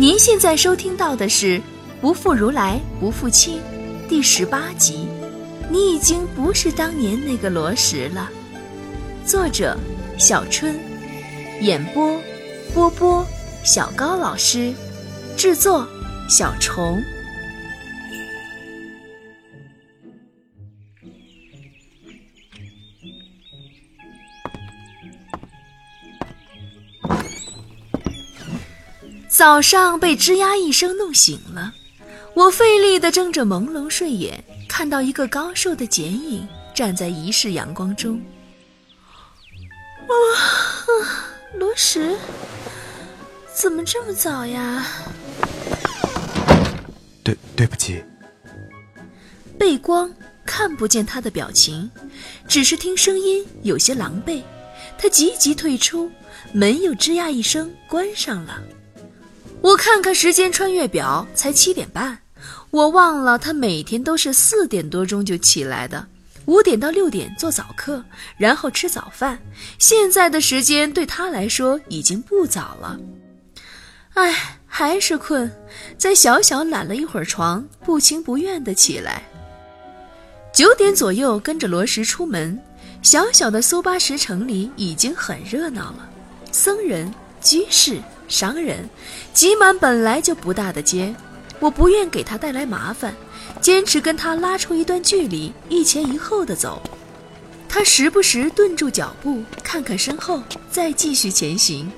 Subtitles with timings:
[0.00, 1.58] 您现在收听到的是
[2.00, 3.60] 《不负如来不负卿》
[4.08, 5.06] 第十八集。
[5.68, 8.30] 你已经不是当年那个罗什了。
[9.26, 9.76] 作者：
[10.16, 10.74] 小春，
[11.60, 12.18] 演播：
[12.72, 13.26] 波波、
[13.62, 14.72] 小高老师，
[15.36, 15.86] 制作：
[16.30, 16.98] 小虫。
[29.40, 31.72] 早上被吱呀一声弄醒了，
[32.34, 38.20] 我费力地睁着朦胧睡眼，看到一个高瘦的剪影站在一室阳光中。
[40.02, 40.12] 啊，
[41.54, 42.18] 罗什，
[43.54, 44.86] 怎么这么早呀？
[47.24, 48.04] 对，对不起。
[49.58, 50.12] 背光
[50.44, 51.90] 看不见他的表情，
[52.46, 54.42] 只是听声音有些狼狈。
[54.98, 56.12] 他急急退出，
[56.52, 58.60] 门又吱呀一声关上了。
[59.62, 62.18] 我看看时间，穿越表才七点半。
[62.70, 66.06] 我忘了他每天都是四点多钟就起来的，
[66.46, 68.02] 五点到六点做早课，
[68.38, 69.38] 然后吃早饭。
[69.78, 72.98] 现在的时间对他来说已经不早了。
[74.14, 75.50] 唉，还是困，
[75.98, 79.22] 在小小懒了一会儿床，不情不愿地起来。
[80.52, 82.58] 九点左右跟着罗什出门，
[83.02, 86.08] 小小的苏巴什城里已经很热闹了，
[86.50, 88.00] 僧人、居士。
[88.28, 88.88] 商人
[89.34, 91.12] 挤满本来就不大的街，
[91.58, 93.12] 我不愿给他带来麻烦，
[93.60, 96.80] 坚持跟他拉出一段距离，一前一后的走。
[97.68, 101.90] 他时不时顿住脚步，看看身后，再继续前行。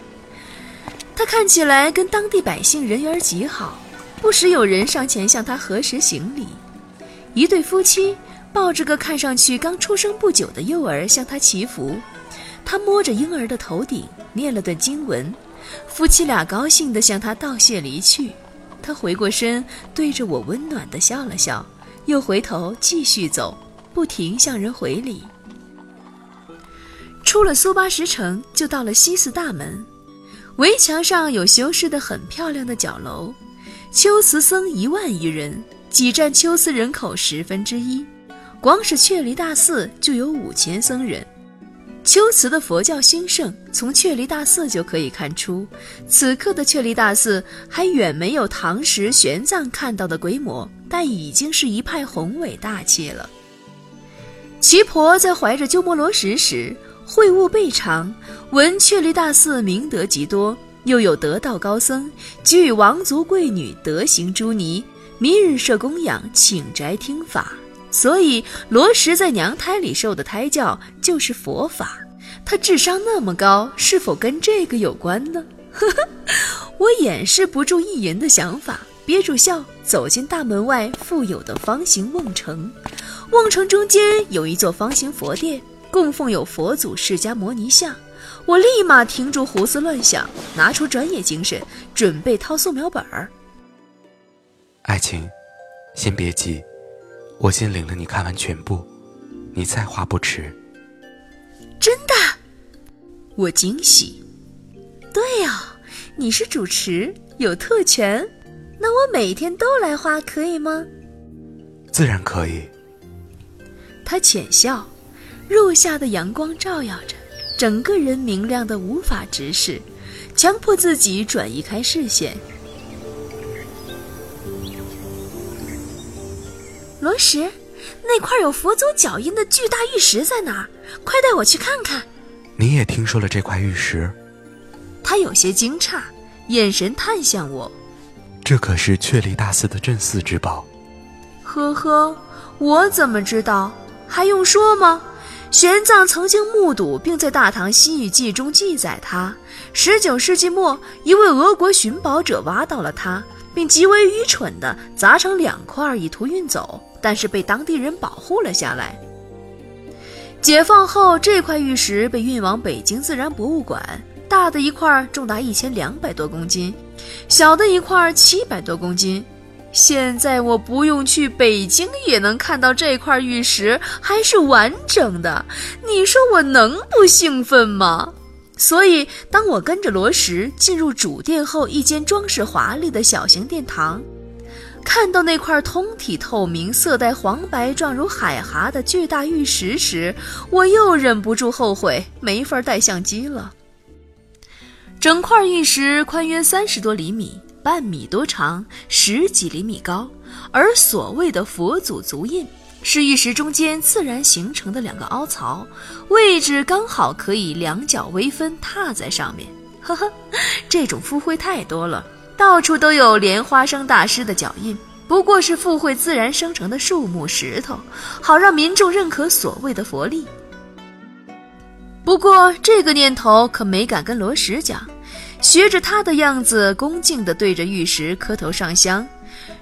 [1.14, 3.78] 他看起来跟当地百姓人缘极好，
[4.22, 6.46] 不时有人上前向他核实行礼。
[7.34, 8.16] 一对夫妻
[8.54, 11.94] 抱着个看上去刚出生不久的幼儿向他祈福，
[12.64, 15.32] 他摸着婴儿的头顶，念了段经文。
[15.86, 18.32] 夫妻俩高兴地向他道谢离去，
[18.82, 21.64] 他回过身，对着我温暖地笑了笑，
[22.06, 23.56] 又回头继续走，
[23.94, 25.22] 不停向人回礼。
[27.24, 29.84] 出了苏巴什城，就到了西寺大门，
[30.56, 33.32] 围墙上有修饰的很漂亮的角楼，
[33.92, 38.04] 秋瓷僧一万余人，挤占秋寺人口十分之一，
[38.60, 41.24] 光是雀离大寺就有五千僧人。
[42.12, 45.66] 秋瓷的佛教兴盛，从雀离大寺就可以看出。
[46.06, 53.30] 此刻的雀离大寺还远没有唐时玄奘看到的规模，但已经是一派宏伟大气了。
[54.60, 58.14] 奇婆在怀着鸠摩罗什时，会悟备尝，
[58.50, 62.12] 闻雀离大寺名德极多，又有得道高僧
[62.44, 64.84] 给予王族贵女德行诸尼，
[65.16, 67.54] 明日设供养，请斋听法。
[67.92, 71.98] 所以，罗什在娘胎里受的胎教就是佛法。
[72.44, 75.44] 他智商那么高，是否跟这个有关呢？
[75.70, 76.08] 呵呵，
[76.78, 82.68] 我掩饰不住意淫的想法，憋住笑，走进大门外富有的方形瓮城。
[83.30, 85.60] 瓮城中间有一座方形佛殿，
[85.90, 87.94] 供奉有佛祖释迦摩尼像。
[88.44, 91.62] 我立马停住胡思乱想，拿出专业精神，
[91.94, 93.30] 准备掏素描本儿。
[94.82, 95.30] 爱情，
[95.94, 96.60] 先别急。
[97.42, 98.86] 我先领了你看完全部，
[99.52, 100.44] 你再画不迟。
[101.80, 102.14] 真的，
[103.34, 104.22] 我惊喜。
[105.12, 105.50] 对哦，
[106.16, 108.24] 你是主持，有特权，
[108.78, 110.86] 那我每天都来画可以吗？
[111.90, 112.62] 自然可以。
[114.04, 114.86] 他浅笑，
[115.48, 117.16] 入夏的阳光照耀着，
[117.58, 119.82] 整个人明亮的无法直视，
[120.36, 122.36] 强迫自己转移开视线。
[127.12, 127.46] 罗什，
[128.02, 130.68] 那块有佛祖脚印的巨大玉石在哪儿？
[131.04, 132.02] 快带我去看看。
[132.56, 134.10] 你也听说了这块玉石？
[135.04, 136.00] 他有些惊诧，
[136.48, 137.70] 眼神探向我。
[138.42, 140.66] 这可是雀离大寺的镇寺之宝。
[141.42, 142.16] 呵呵，
[142.56, 143.70] 我怎么知道？
[144.08, 145.02] 还用说吗？
[145.50, 149.36] 玄奘曾经目睹，并在《大唐西域记》中记载，他
[149.74, 153.22] 十九世纪末，一位俄国寻宝者挖到了它，
[153.54, 156.80] 并极为愚蠢地砸成两块，以图运走。
[157.00, 158.96] 但是被当地人保护了下来。
[160.40, 163.82] 解放后，这块玉石被运往北京自然博物馆，
[164.28, 166.72] 大的一块重达一千两百多公斤，
[167.28, 169.24] 小的一块七百多公斤。
[169.72, 175.44] 现在我不用去北京也能看到这块玉石，还是完整的。
[175.86, 178.12] 你说我能不兴奋吗？
[178.62, 184.00] 所以，当我跟着罗什进入主殿后，一间装饰华丽的小型殿堂。
[184.84, 190.14] 看到那块通体透明、色带黄白、状如海蛤的巨大玉石时，
[190.48, 193.52] 我又忍不住后悔没法带相机了。
[195.00, 200.08] 整块玉石宽约三十多厘米，半米多长，十几厘米高，
[200.52, 202.46] 而所谓的佛祖足印。
[202.82, 205.66] 是玉石中间自然形成的两个凹槽，
[206.08, 209.48] 位置刚好可以两脚微分踏在上面。
[209.80, 210.10] 呵呵，
[210.68, 212.04] 这种附会太多了，
[212.36, 214.76] 到处都有莲花生大师的脚印，
[215.08, 217.78] 不过是附会自然生成的树木石头，
[218.20, 220.26] 好让民众认可所谓的佛力。
[222.04, 224.84] 不过这个念头可没敢跟罗什讲，
[225.40, 229.06] 学着他的样子，恭敬地对着玉石磕头上香，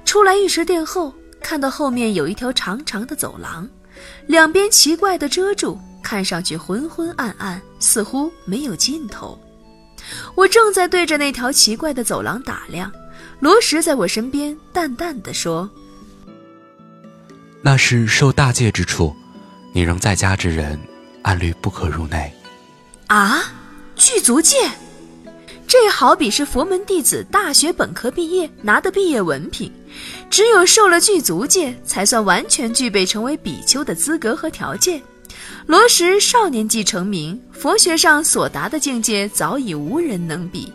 [0.06, 1.14] 出来玉石殿后。
[1.42, 3.68] 看到后面有一条长长的走廊，
[4.26, 9.38] 两边奇怪的遮住，看上去昏昏暗暗，似乎没有尽头。
[10.34, 12.90] 我正在对着那条奇怪的走廊打量，
[13.38, 15.68] 罗什在我身边淡淡的说
[17.62, 19.14] ：“那是受大戒之处，
[19.74, 20.80] 你仍在家之人，
[21.22, 22.32] 按律不可入内。”
[23.08, 23.42] 啊，
[23.96, 24.56] 具足戒。
[25.66, 29.72] 这好比是佛门弟子大学本科毕业拿的毕业文凭，
[30.30, 35.02] 只有受了具足戒，才算完全具备成为比丘的资格和条件。
[35.66, 40.72] 罗什少年即成名，佛学上所达的境界早已无人能比。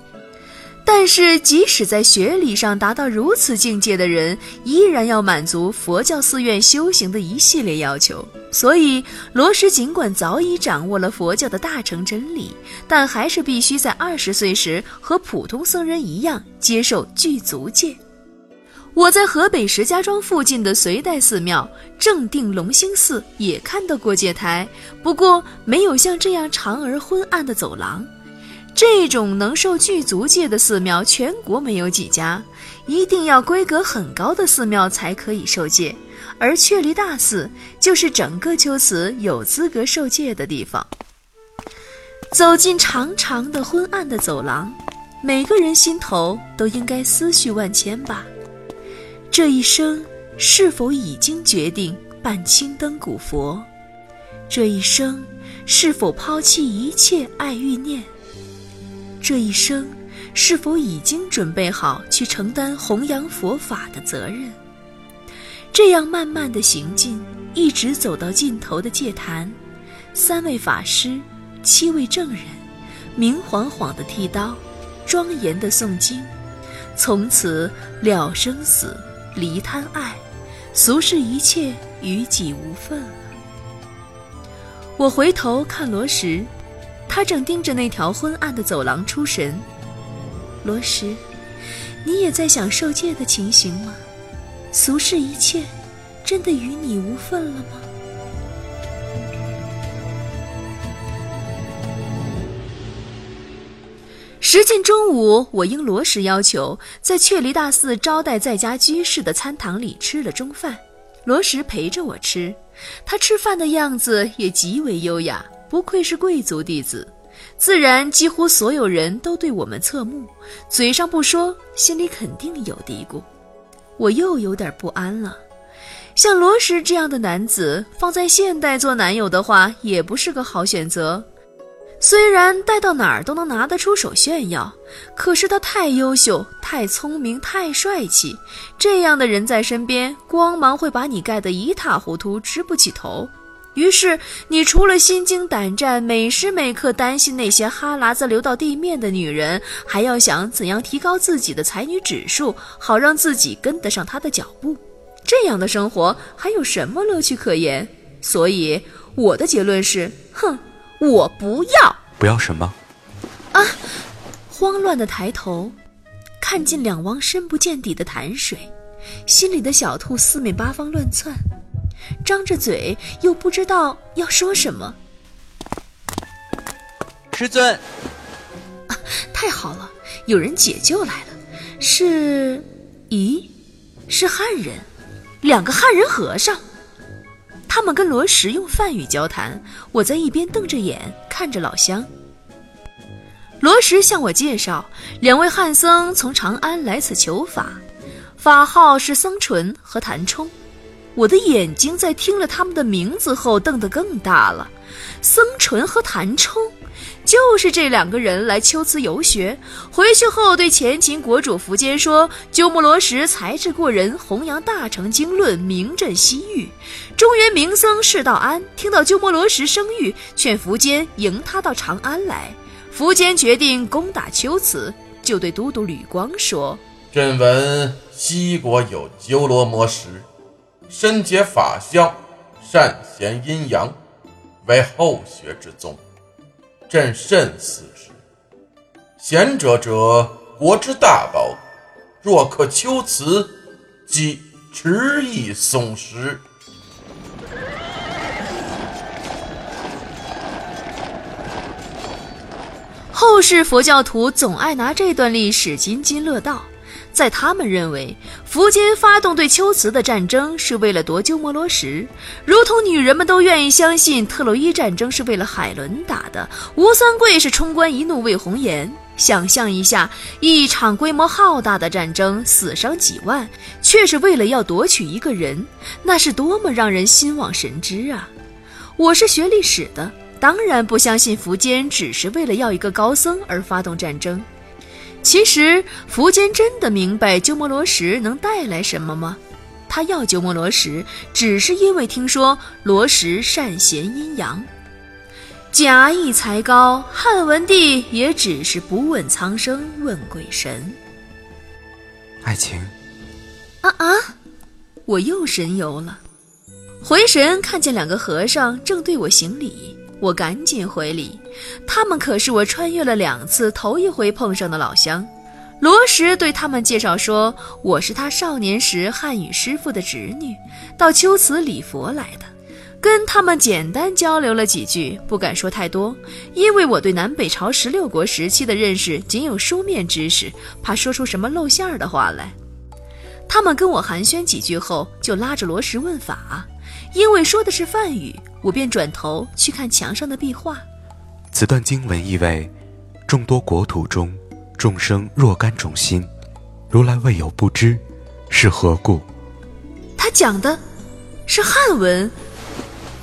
[0.87, 8.23] 但是，即使在学理上达到如此境界的人，依然要满足佛教寺院修行的一系列要求。
[8.51, 9.03] 所以，
[9.33, 12.51] 罗什尽管早已掌握了佛教的大乘真理，
[12.87, 17.97] 但还是必须在二十岁时和普通僧人一样接受具足戒。
[18.95, 21.69] 我在河北石家庄附近的隋代寺庙
[21.99, 24.65] 正定隆兴寺也看到过戒台，
[25.03, 28.03] 不过没有像这样长而昏暗的走廊。
[28.73, 32.41] 这种能受具足戒的寺庙，全国没有几家，
[32.87, 35.93] 一定要规格很高的寺庙才可以受戒。
[36.39, 37.49] 而确离大寺
[37.81, 40.85] 就是整个秋瓷有资格受戒的地方。
[42.31, 44.73] 走进长长的昏暗的走廊，
[45.21, 48.25] 每个人心头都应该思绪万千吧？
[49.31, 50.03] 这一生
[50.37, 53.61] 是否已经决定拜青灯古佛？
[54.47, 55.23] 这一生
[55.65, 58.03] 是否抛弃一切爱欲念？
[59.21, 59.87] 这一生
[60.33, 64.51] 是否已经准备好去承担弘扬佛法的责任？
[65.73, 67.19] 这样慢慢的行进，
[67.53, 69.51] 一直走到尽头的戒坛，
[70.13, 71.19] 三位法师，
[71.63, 72.39] 七位证人，
[73.15, 74.55] 明晃晃的剃刀，
[75.05, 76.21] 庄严的诵经，
[76.95, 77.69] 从此
[78.01, 78.95] 了生死，
[79.35, 80.15] 离贪爱，
[80.73, 83.03] 俗世一切与己无份。
[84.97, 86.45] 我回头看罗什。
[87.07, 89.57] 他正盯着那条昏暗的走廊出神。
[90.63, 91.15] 罗什，
[92.03, 93.93] 你也在想受戒的情形吗？
[94.71, 95.63] 俗世一切，
[96.25, 97.79] 真的与你无份了吗？
[104.55, 110.79] 时近中午，我应罗什要求，在雀离大寺招待在家居士的餐堂里吃了中饭。
[111.25, 112.55] 罗什陪着我吃，
[113.05, 115.45] 他吃饭的样子也极为优雅。
[115.69, 117.05] 不愧是贵族弟子，
[117.57, 120.25] 自然几乎所有人都对我们侧目，
[120.69, 123.21] 嘴上不说，心里肯定有嘀咕。
[123.97, 125.37] 我又有点不安了。
[126.15, 131.21] 像罗什这样的男子，放在现代做男友的话，也不是个好选择。
[131.99, 134.71] 虽然带到哪儿都能拿得出手炫耀，
[135.15, 138.37] 可是他太优秀、太聪明、太帅气，
[138.77, 143.27] 这样的人在身边，光芒会把你盖得一塌糊涂，直不起头。
[143.73, 144.17] 于是，
[144.47, 154.77] 你除了心惊胆战，每时每刻担心那些哈喇子流到地面的女人，还要想怎样提高自己的才女指数，好让自己跟得上他的脚步。
[155.25, 157.85] 这样的生活还有什么乐趣可言？
[158.21, 158.79] 所以，
[159.15, 160.57] 我的结论是：哼，
[160.99, 161.95] 我不要。
[162.17, 162.73] 不要什么？
[163.51, 163.61] 啊！
[164.49, 165.71] 慌乱的抬头，
[166.41, 168.57] 看见两汪深不见底的潭水，
[169.27, 171.35] 心里的小兔四面八方乱窜。
[172.23, 174.93] 张着嘴，又不知道要说什么。
[177.33, 177.73] 师尊，
[178.87, 178.97] 啊，
[179.33, 179.91] 太好了，
[180.25, 181.27] 有人解救来了。
[181.81, 182.63] 是，
[183.09, 183.49] 咦，
[184.07, 184.79] 是汉人，
[185.41, 186.57] 两个汉人和尚。
[187.75, 192.01] 他们跟罗石用梵语交谈，我在一边瞪着眼看着老乡。
[193.59, 194.85] 罗石向我介绍，
[195.19, 197.67] 两位汉僧从长安来此求法，
[198.37, 200.49] 法号是僧淳和谭冲。
[201.15, 204.69] 我的眼睛在听了他们的名字后瞪得更大了，
[205.21, 206.61] 僧纯和谭冲，
[207.23, 209.57] 就是这两个人来秋瓷游学，
[209.89, 216.69] 回去后对前秦国主苻坚说：“鸠摩罗什才智过人，弘扬大乘经论，名震西域。”
[217.15, 222.53] 中原名僧释道安听到鸠摩罗什声誉，劝苻坚迎他到长安来。
[222.95, 226.77] 苻坚决定攻打秋瓷，就对都督吕光说
[227.11, 230.21] ：“朕闻西国有鸠罗魔石，
[230.89, 232.13] 身解法相，
[232.61, 233.91] 善贤阴阳，
[234.67, 235.97] 为后学之宗。
[236.87, 238.11] 朕甚思之。
[239.17, 241.57] 贤者者，国之大宝，
[242.21, 243.49] 若可求此，
[244.07, 244.39] 即
[244.71, 246.39] 持意松石。
[253.11, 256.61] 后世佛教徒总爱拿这段历史津津乐道，
[257.15, 258.15] 在他们认为，
[258.51, 262.05] 苻坚发动对龟兹的战争是为了夺鸠摩罗什，
[262.43, 268.91] 如同女人们都愿意相信特洛伊战争是为了海伦打的，吴三桂是冲冠一怒为红颜。
[269.15, 270.09] 想象一下，
[270.41, 273.47] 一场规模浩大的战争，死伤几万，
[273.81, 275.65] 却是为了要夺取一个人，
[276.03, 278.27] 那是多么让人心往神知啊！
[278.97, 280.11] 我是学历史的。
[280.37, 284.39] 当然不相信苻坚只是为了要一个高僧而发动战争。
[285.25, 289.35] 其实苻坚真的明白鸠摩罗什能带来什么吗？
[289.89, 291.03] 他要鸠摩罗什，
[291.33, 294.63] 只是因为听说罗什善贤阴阳。
[295.71, 300.93] 假意才高，汉文帝也只是不问苍生问鬼神。
[302.43, 302.79] 爱情，
[303.81, 304.13] 啊啊！
[305.05, 306.19] 我又神游了。
[307.03, 309.97] 回神看见两个和尚正对我行礼。
[310.19, 311.39] 我赶紧回礼，
[311.85, 315.25] 他们可是我穿越了两次头一回碰上的老乡。
[315.81, 317.53] 罗什对他们介绍说，
[317.83, 320.55] 我是他少年时汉语师傅的侄女，
[320.97, 322.45] 到秋瓷礼佛来的。
[323.01, 326.15] 跟他们简单交流了几句，不敢说太多，
[326.55, 332.51] 因为我对南北朝十六国时期的认识仅有书面知识，怕说出什么露馅儿的话来。
[333.47, 336.65] 他们跟我寒暄几句后，就拉着罗什问法。
[337.15, 340.77] 因为说的是梵语，我便转头去看墙上的壁画。
[341.49, 342.69] 此段经文意为：
[343.25, 344.29] 众多国土中，
[344.77, 346.21] 众生若干种心，
[346.89, 347.97] 如来未有不知，
[348.49, 349.21] 是何故？
[350.17, 350.77] 他讲的
[351.47, 352.29] 是汉文。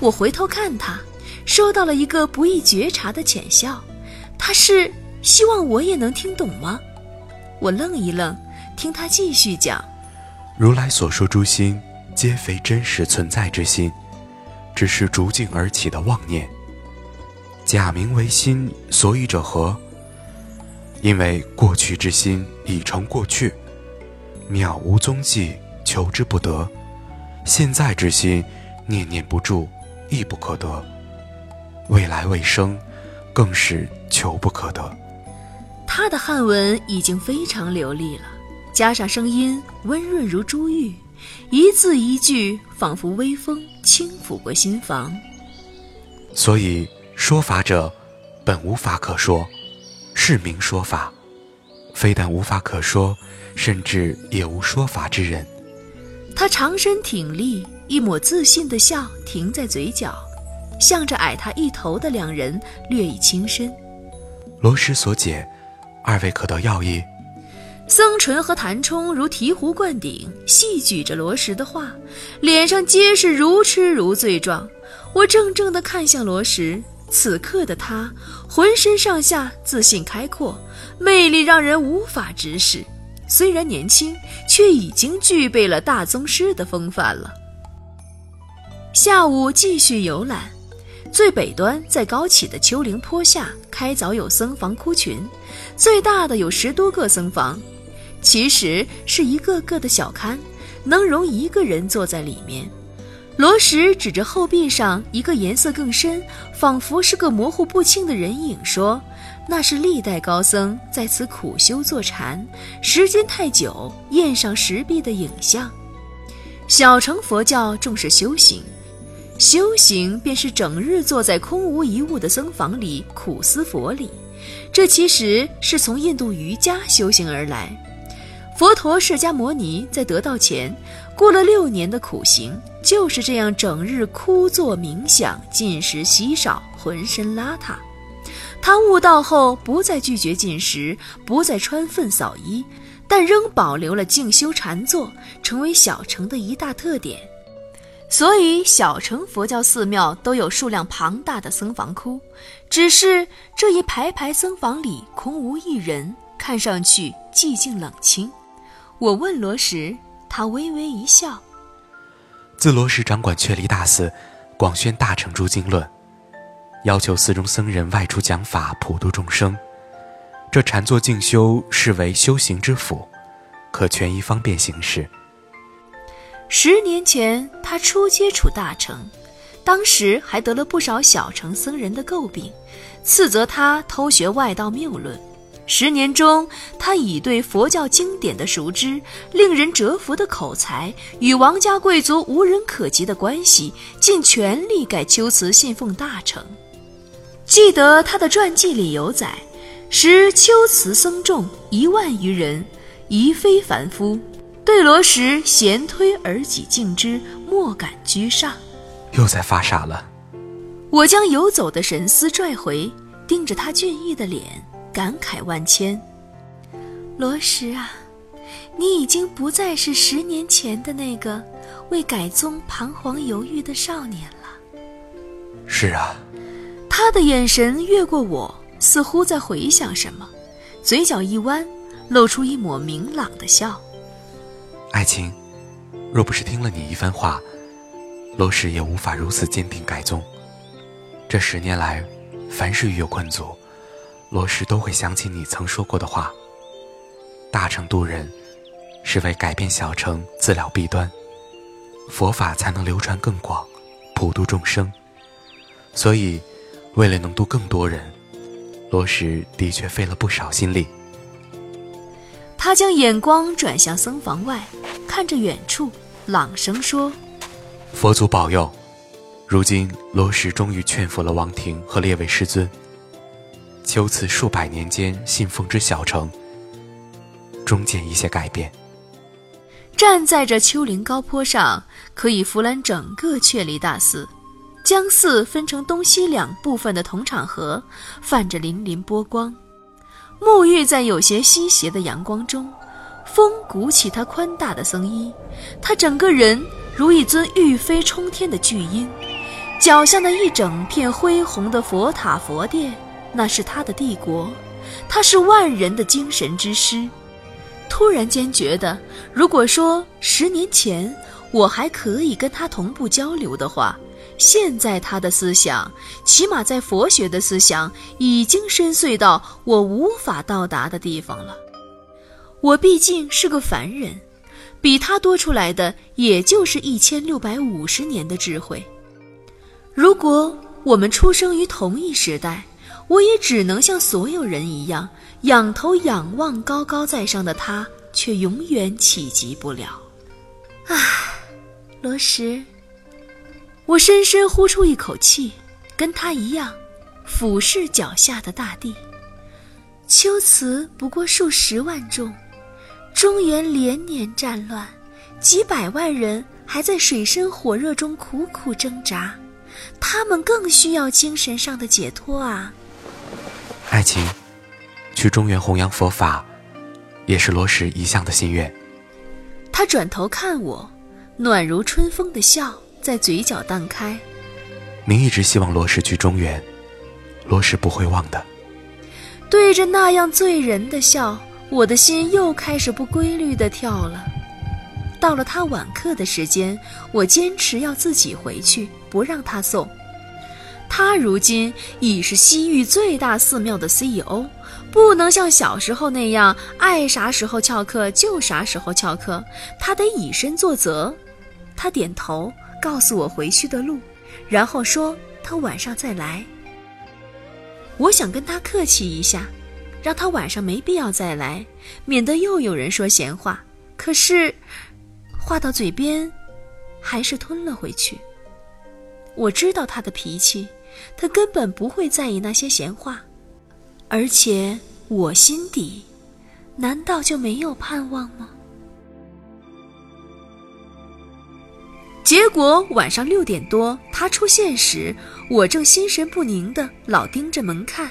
[0.00, 0.99] 我回头看他，
[1.44, 3.78] 收到了一个不易觉察的浅笑。
[4.38, 6.80] 他是希望我也能听懂吗？
[7.61, 8.34] 我愣一愣，
[8.75, 9.84] 听他继续讲：
[10.58, 11.78] 如来所说诸心。
[12.14, 13.92] 皆非真实存在之心，
[14.75, 16.49] 只是逐境而起的妄念。
[17.64, 19.76] 假名为心，所以者何？
[21.00, 23.52] 因为过去之心已成过去，
[24.50, 25.54] 渺无踪迹，
[25.85, 26.69] 求之不得；
[27.45, 28.45] 现在之心，
[28.87, 29.69] 念念不住，
[30.09, 30.85] 亦不可得。
[31.88, 32.78] 未来未生，
[33.33, 34.97] 更是求不可得。
[35.87, 38.25] 他的汉文已经非常流利了，
[38.73, 40.95] 加上声音温润如珠玉。
[41.50, 45.12] 一字一句，仿佛微风轻抚过心房。
[46.34, 47.92] 所以说法者，
[48.44, 49.46] 本无法可说，
[50.14, 51.12] 是名说法。
[51.94, 53.16] 非但无法可说，
[53.54, 55.46] 甚至也无说法之人。
[56.34, 60.14] 他长身挺立，一抹自信的笑停在嘴角，
[60.80, 63.70] 向着矮他一头的两人略一轻身。
[64.62, 65.46] 罗师所解，
[66.02, 67.02] 二位可得要义。
[67.94, 71.92] 僧纯和谭冲如醍醐灌顶，细举着罗什的话，
[72.40, 74.66] 脸上皆是如痴如醉状。
[75.12, 78.11] 我怔怔地看向罗什，此刻的他
[78.49, 80.58] 浑身上下自信开阔，
[80.99, 82.82] 魅力让人无法直视。
[83.28, 84.16] 虽然年轻，
[84.49, 87.30] 却已经具备了大宗师的风范了。
[88.94, 90.50] 下午继续游览，
[91.12, 95.18] 最北端在高起的丘陵坡下开凿有僧房窟群，
[95.76, 97.61] 最大的有十多个僧房。
[98.22, 100.38] 其实是一个个的小龛，
[100.84, 102.66] 能容一个人坐在里面。
[103.36, 106.22] 罗什指着后壁上一个颜色更深、
[106.54, 109.02] 仿佛是个模糊不清的人影，说
[109.48, 112.46] ：“那是历代高僧在此苦修坐禅，
[112.82, 115.70] 时间太久，印上石壁的影像。
[116.68, 118.62] 小乘佛教重视修行，
[119.38, 124.10] 修行便是整日坐在空无一物的僧房里苦思佛理。
[124.70, 127.74] 这其实是从印度瑜伽修行而来。”
[128.62, 130.73] 佛陀释迦牟尼在得道前，
[131.16, 137.75] 过了六年的苦行，就是这样整日枯坐冥想，进食稀少，浑身邋遢。
[138.62, 142.64] 他悟道后，不再拒绝进食，不再穿粪扫衣，
[143.09, 145.11] 但仍保留了静修禅坐，
[145.42, 147.19] 成为小乘的一大特点。
[148.09, 152.21] 所以，小乘佛教寺庙都有数量庞大的僧房窟，
[152.71, 153.26] 只是
[153.57, 158.31] 这一排排僧房里空无一人，看上去寂静冷清。
[159.02, 161.37] 我问罗什，他微微一笑。
[162.56, 164.12] 自罗什掌管确离大寺，
[164.56, 165.85] 广宣大乘诸经论，
[166.85, 169.59] 要求寺中僧人外出讲法，普度众生。
[170.52, 173.04] 这禅坐静修是为修行之辅，
[173.73, 175.11] 可权宜方便行事。
[176.49, 179.04] 十年前，他初接触大乘，
[179.64, 182.52] 当时还得了不少小乘僧人的诟病，
[183.02, 185.21] 斥责他偷学外道谬论。
[185.66, 186.47] 十年中，
[186.78, 189.00] 他以对佛教经典的熟知、
[189.33, 196.45] 令人折服的口才与王家贵族无人可及的关系，尽全力改秋瓷信奉大乘。
[197.45, 199.38] 记得他的传记里有载：
[199.88, 202.64] 时秋瓷僧众一万余人，
[203.09, 204.19] 疑非凡夫，
[204.64, 208.52] 对罗什咸推而己敬之，莫敢居上。
[209.12, 210.09] 又在发傻了。
[210.90, 212.90] 我将游走的神思拽回，
[213.26, 214.42] 盯着他俊逸的脸。
[214.92, 216.00] 感慨万千，
[217.16, 217.90] 罗什啊，
[218.76, 221.42] 你已经不再是十年前的那个
[221.90, 224.80] 为改宗彷徨犹豫的少年了。
[225.66, 226.14] 是啊，
[226.90, 230.28] 他的眼神越过我，似乎在回想什么，
[230.82, 231.66] 嘴角一弯，
[232.08, 233.80] 露出一抹明朗的笑。
[234.92, 235.32] 爱情，
[236.12, 237.40] 若不是听了你一番话，
[238.37, 240.22] 罗什也无法如此坚定改宗。
[241.28, 242.04] 这十年来，
[242.50, 243.56] 凡事遇有困阻。
[244.32, 246.32] 罗什都会想起你曾说过的话
[247.52, 248.32] ：“大乘渡人，
[249.04, 251.08] 是为改变小乘自了弊端，
[252.08, 253.62] 佛法才能流传更广，
[254.14, 254.90] 普度众生。
[255.92, 256.40] 所以，
[256.94, 258.10] 为了能度更多人，
[258.90, 260.86] 罗什的确费了不少心力。”
[262.56, 264.64] 他将眼光转向僧房外，
[265.06, 265.90] 看着远处，
[266.24, 267.12] 朗声说
[267.92, 268.72] ：“佛祖保佑，
[269.46, 272.66] 如今罗什终于劝服了王庭和列位师尊。”
[273.84, 276.30] 秋瓷数百年间信奉之小城，
[277.64, 278.70] 终见一些改变。
[279.96, 281.82] 站在这丘陵高坡上，
[282.14, 284.28] 可以俯览整个阙离大寺。
[284.84, 287.80] 将寺分成东西两部分的铜场河，
[288.20, 289.54] 泛着粼粼波光。
[290.40, 292.68] 沐浴在有些西斜的阳光中，
[293.24, 295.32] 风鼓起他宽大的僧衣，
[295.80, 296.61] 他整个人
[296.96, 299.09] 如一尊欲飞冲天的巨鹰。
[299.80, 302.92] 脚下那一整片恢宏的佛塔佛殿。
[303.33, 304.51] 那是他的帝国，
[305.09, 307.09] 他是万人的精神之师。
[307.88, 308.99] 突然间觉得，
[309.33, 311.14] 如果说十年前
[311.51, 313.99] 我还可以跟他同步交流的话，
[314.38, 315.90] 现在他的思想，
[316.25, 321.57] 起码在佛学的思想，已经深邃到我无法到达的地方了。
[322.61, 324.18] 我毕竟是个凡人，
[324.81, 328.83] 比他多出来的也就是一千六百五十年的智慧。
[329.92, 332.64] 如果我们出生于同一时代，
[333.08, 335.08] 我也只能像所有人一样，
[335.42, 340.00] 仰头仰望高高在上的他，却永远企及不了。
[340.86, 340.96] 唉，
[342.00, 342.64] 罗什，
[343.86, 345.52] 我深深呼出一口气，
[345.96, 346.72] 跟他一样，
[347.26, 348.94] 俯视脚下的大地。
[350.06, 352.32] 秋瓷不过数十万众，
[353.14, 354.86] 中原连年战乱，
[355.40, 359.34] 几百万人还在水深火热中苦苦挣扎，
[360.00, 362.72] 他们更需要精神上的解脱啊！
[363.92, 364.26] 爱情，
[365.14, 366.42] 去中原弘扬佛法，
[367.26, 368.72] 也是罗什一向的心愿。
[369.70, 370.90] 他转头看我，
[371.37, 374.18] 暖如春风的笑在嘴角荡开。
[375.05, 376.61] 您一直希望罗什去中原，
[377.46, 378.42] 罗什不会忘的。
[379.50, 384.24] 对着那样醉人的笑，我的心又开始不规律的跳了。
[385.20, 386.81] 到了他晚课的时间，
[387.12, 389.87] 我坚持要自己回去，不让他送。
[390.94, 394.44] 他如今已是西域最大寺庙的 CEO，
[394.90, 399.42] 不能像小时候那样爱啥时候翘课就啥时候翘课，
[399.81, 401.12] 他得以身作则。
[401.74, 402.52] 他点头，
[402.83, 403.98] 告诉我回去的路，
[404.50, 406.44] 然后说他晚上再来。
[407.96, 409.46] 我想跟他客气一下，
[410.02, 411.64] 让他晚上没必要再来，
[412.05, 413.64] 免得又有人说闲话。
[413.96, 414.55] 可是
[415.40, 416.31] 话到嘴边，
[417.00, 418.18] 还是吞了回去。
[419.35, 420.68] 我知道他的脾气。
[421.16, 423.22] 他根本不会在意那些闲话，
[424.09, 424.78] 而且
[425.09, 426.02] 我心底，
[426.76, 428.48] 难道就没有盼望吗？
[432.24, 435.14] 结果晚上六点多他出现时，
[435.50, 438.11] 我正心神不宁的老盯着门看，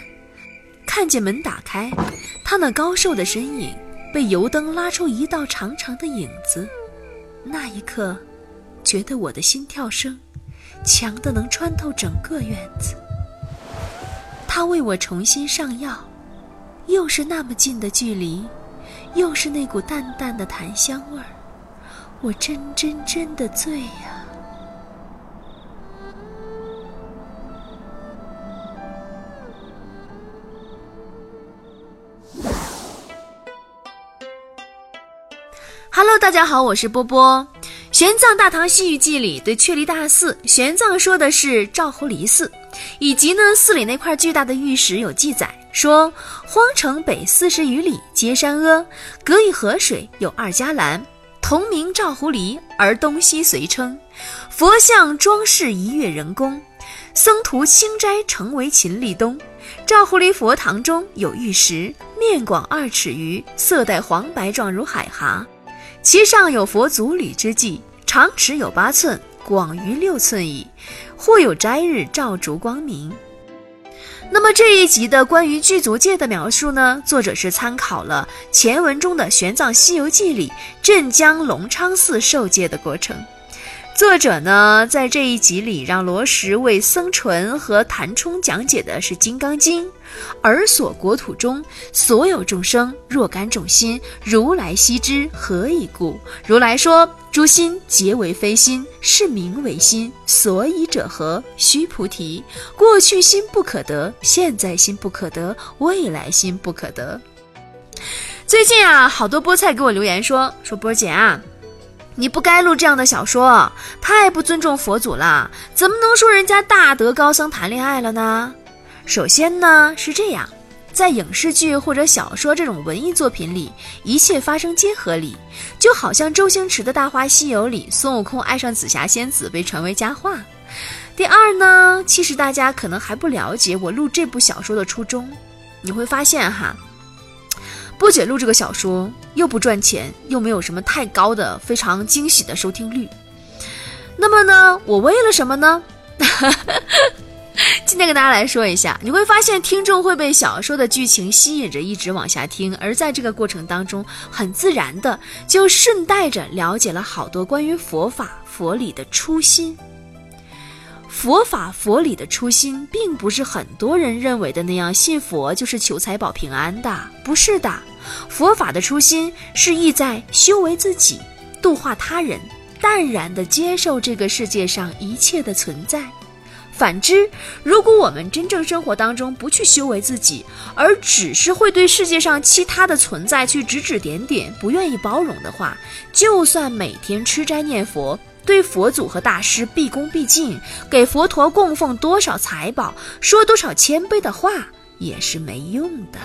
[0.86, 1.90] 看见门打开，
[2.44, 3.74] 他那高瘦的身影
[4.14, 6.68] 被油灯拉出一道长长的影子，
[7.44, 8.16] 那一刻，
[8.84, 10.20] 觉得我的心跳声。
[10.84, 12.96] 强的能穿透整个院子。
[14.48, 15.98] 他为我重新上药，
[16.88, 18.46] 又是那么近的距离，
[19.16, 21.26] 又是那股淡淡的檀香味儿，
[22.22, 24.26] 我真真真的醉呀
[35.94, 37.48] ！Hello，大家好，我是波波。
[38.02, 42.52] 玄奘《大唐西域记》里对却离大寺，玄奘说的是赵狐离寺，
[42.98, 46.12] 以及呢寺里那块巨大的玉石有记载说，
[46.44, 48.84] 荒城北四十余里，皆山阿，
[49.24, 51.00] 隔一河水，有二伽蓝，
[51.44, 53.96] 同名赵狐离，而东西随称。
[54.50, 56.60] 佛像装饰一月人工，
[57.14, 59.40] 僧徒清斋成为秦立东。
[59.86, 65.46] 赵狐离佛堂中有玉石，面广二尺余，色带黄白状如海蛤，
[66.02, 67.80] 其上有佛足履之迹，
[68.14, 70.68] 长尺有八寸，广于六寸矣。
[71.16, 73.10] 或有斋日照烛光明。
[74.30, 77.02] 那么这一集的关于具足戒的描述呢？
[77.06, 83.16] 作者是参考了前文中的《玄奘西游记》里镇江隆昌寺受戒的过程。
[84.02, 89.86] 作者呢，在这一集里让罗什为僧纯和谭冲讲解的是《金刚经》，
[90.42, 96.20] 尔所国土中所有众生若干种心，如来悉知何以故？
[96.48, 100.12] 如来说：诸心皆为非心，是名为心。
[100.26, 101.44] 所以者何？
[101.56, 102.44] 须菩提，
[102.76, 107.22] 过去心不可得，现在心不可得，未来心不可得。
[108.48, 111.40] 最近啊，好多菠菜给我留言说说波姐啊。
[112.22, 115.50] 你不该录这样的小说，太不尊重佛祖了。
[115.74, 118.54] 怎么能说人家大德高僧谈恋爱了呢？
[119.08, 120.48] 首先呢是这样，
[120.94, 123.72] 在影视剧或者小说这种文艺作品里，
[124.04, 125.36] 一切发生皆合理，
[125.80, 130.38] 就好像周星驰的大话西游里，孙悟空爱上紫霞仙子被传为佳话。
[131.16, 135.28] 第二呢，其实大家可能还不了解我录这部小说的初衷，
[135.82, 136.76] 你会发现哈。
[138.02, 143.08] 波姐录这个小说又不赚钱，又没有什么太高的、非常惊喜的收听率。
[144.18, 145.84] 那么呢，我为了什么呢？
[147.86, 159.78] 今天跟大家来说一下，你会发现听众会被小说的剧情吸引着一直往下听，而在这个过程当中，很自然的就顺带着了解了好多关于佛法、佛理的初心。
[161.12, 167.72] 佛法佛理的初心，并不是很多人认为的那样，信佛就是求财保平安的，不是的。
[168.30, 171.20] 佛法的初心是意在修为自己，
[171.62, 172.40] 度化他人，
[172.80, 176.02] 淡然地接受这个世界上一切的存在。
[176.72, 177.30] 反之，
[177.62, 180.44] 如果我们真正生活当中不去修为自己，
[180.74, 185.78] 而只是会对世界上其他的存在去指指点点，不愿意包容的话，
[186.12, 188.18] 就算每天吃斋念佛。
[188.46, 194.50] 对佛祖和大师毕恭毕敬，给佛陀供奉多少财宝，说多少谦卑的话，
[194.98, 196.20] 也是没用的。